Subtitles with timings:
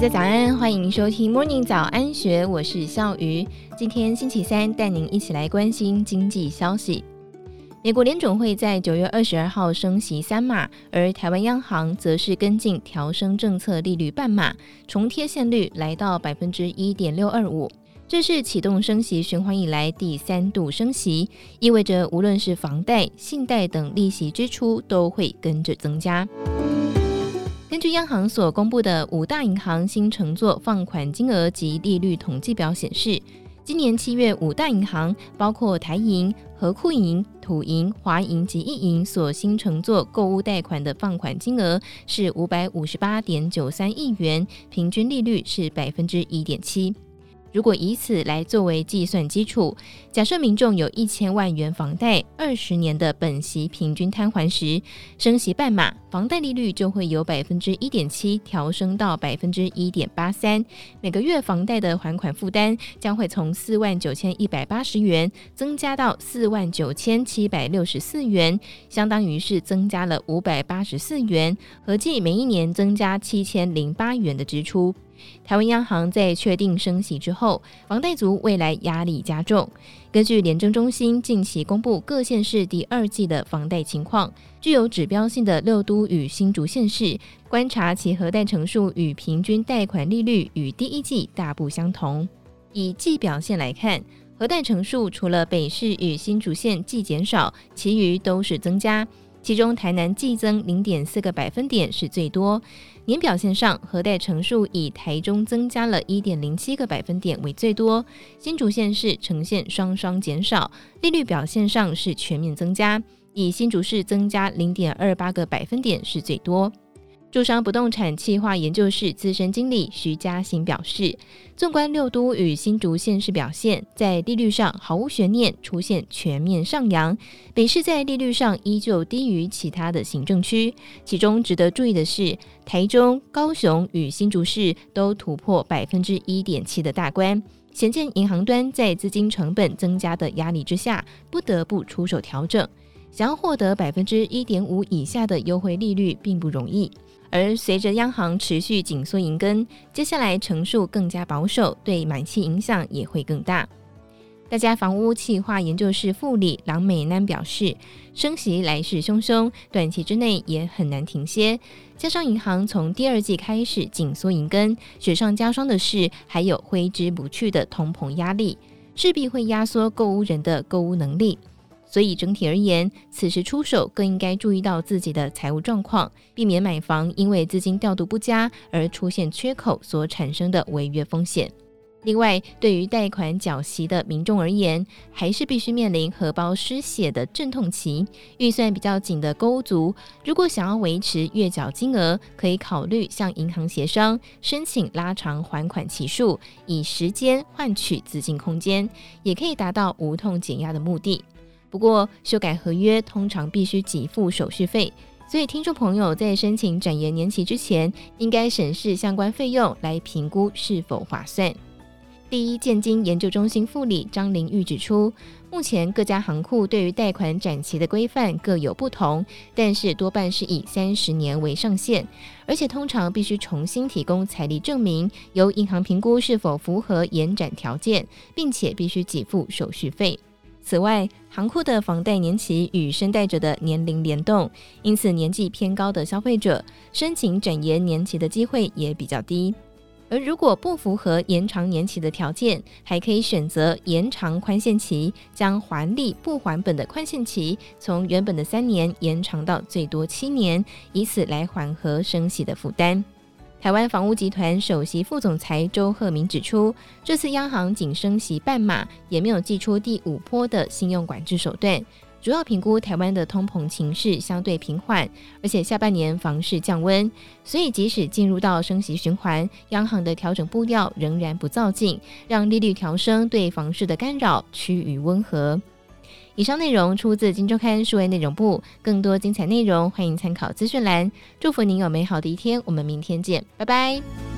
[0.00, 3.46] 大家早安，欢迎收听 Morning 早安学，我是笑鱼。
[3.76, 7.04] 今天星期三，带您一起来关心经济消息。
[7.84, 14.54] 美国联准会在九月二十二号升息三码，而台湾央行则是跟进调升政策利率半码，
[14.86, 17.70] 重贴现率来到百分之一点六二五。
[18.08, 21.28] 这是启动升息循环以来第三度升息，
[21.58, 26.26] 意味着无论是房贷、信贷等利息支出都会跟着增加。
[27.70, 33.22] 根据央行所公布的五大银行新乘坐放款金额及利率统计表显示，
[33.62, 46.92] 今年七月五大银行包括台银、和库银、土银、华银及一银所新乘坐购物贷款的放款金额是五百五十八点九三亿元，平均利率是百分之一点七。
[47.52, 49.76] 如果以此来作为计算基础，
[50.12, 54.80] 假设民众有一千万元房贷，二十年的本息平均摊还时，
[55.18, 60.64] 升息半码，房贷利率就会由百分之一点七调升到百分之一点八三，
[61.00, 74.94] 每个月房贷的还款负担将会从四万九千一百八十元增加到四万九千七百六十四元，相当于是增加了五百八十四元，合计每一年增加七千零八元的支出。
[75.44, 79.68] 台湾央行在确定升息之后，房贷族未来压力加重。
[80.12, 92.28] 根据联征中心近期公布各县市第二季的房贷情况，具有指标性的六都与新竹县市，观察其核贷成数与平均贷款利率与第一季大不相同。
[92.72, 94.02] 以季表现来看，
[94.38, 99.06] 核贷成数除了北市与新竹县季减少，其余都是增加。
[99.42, 102.60] 其中台南季增零点四个百分点是最多。
[103.06, 108.04] 年表现上，核贷乘数以台中增加了一点零七个百分点为最多，
[108.38, 110.70] 新竹县市呈现双双减少。
[111.00, 116.70] 利率表现上是全面增加，以新竹市增加零点二八个百分点是最多。
[117.30, 121.16] 住商不动产企划研究室资深经理徐嘉欣表示，
[121.56, 127.16] 纵观六都与新竹县市表现，在利率上毫无悬念，出现全面上扬。
[127.54, 130.74] 北市在利率上依旧低于其他的行政区，
[131.04, 132.36] 其中值得注意的是，
[132.66, 137.40] 台中、高雄与新竹市都突破百分之一点七的大关，
[137.72, 142.68] 显见银行端在资金成本增加的压力之下，不得不出手调整。
[143.12, 146.90] 想要获得百分之一点五以下的优惠利率，并不容易。
[147.30, 153.68] 而随着央行持续紧缩银根，接下来乘数更加保守，对买气影响也会更大。
[154.48, 157.76] 大家房屋企划研究室副理郎美南表示，
[158.12, 161.60] 升息来势汹汹，短期之内也很难停歇。
[161.96, 168.58] 加上银行从第二季开始紧缩银根，雪上加霜的是还有挥之不去的通膨压力，
[168.96, 171.38] 势必会压缩购屋人的购屋能力。
[171.90, 181.50] 所以整体而言，此时出手更应该注意到自己的财务状况，避免买房因为资金调度不佳而出现缺口所产生的违约风险。
[182.04, 188.06] 另外，对于贷款缴息的民众而言，还是必须面临荷包失血的阵痛期。
[188.38, 198.88] 预算比较紧的购屋族，如果想要维持月缴金额，可以考虑向银行协商，申请拉长还款期数，以时间换取资金空间，
[199.22, 201.22] 也可以达到无痛减压的目的。
[201.70, 204.92] 不过，修改合约通常必须给付手续费，
[205.30, 211.54] 所以听众朋友在申请展延年期之前，应该审视相关费用来评估是否划算。
[212.28, 215.12] 第一建经研究中心副理张玲玉指出，
[215.50, 222.06] 目前各家行库对于贷款展期的规范各有不同，但是多半是以三十年为上限，
[222.46, 230.16] 而且通常必须重新提供财力证明，由银行评估是否符合延展条件，并且必须给付手续费。
[230.70, 234.48] 此外，行库的房贷年期与申贷者的年龄联动，
[234.82, 239.52] 因此年纪偏高的消费者申请展延年期的机会也比较低。
[240.08, 253.04] 而如果不符合延长年期的条件，还可以选择延长宽限期，将还利不还本的宽限期从原本的三年延长到最多七年，以此来缓和升息的负担。
[253.60, 256.74] 台湾房屋集团首席副总裁周鹤明指出，
[257.04, 261.78] 这次央行仅升息半码，也没有祭出第五波的信用管制手段，
[262.22, 265.06] 主要评估台湾的通膨情势相对平缓，
[265.42, 267.10] 而且下半年房市降温，
[267.44, 275.60] 所以即使进入到升息循环，央行的调整步调仍然不造进，让利率调升对房市的干扰趋于温和。
[276.40, 281.12] 以上内容出自《金周刊》数位内容部，更多精彩内容欢迎参考资讯栏。
[281.38, 284.29] 祝福您有美好的一天，我们明天见，拜拜。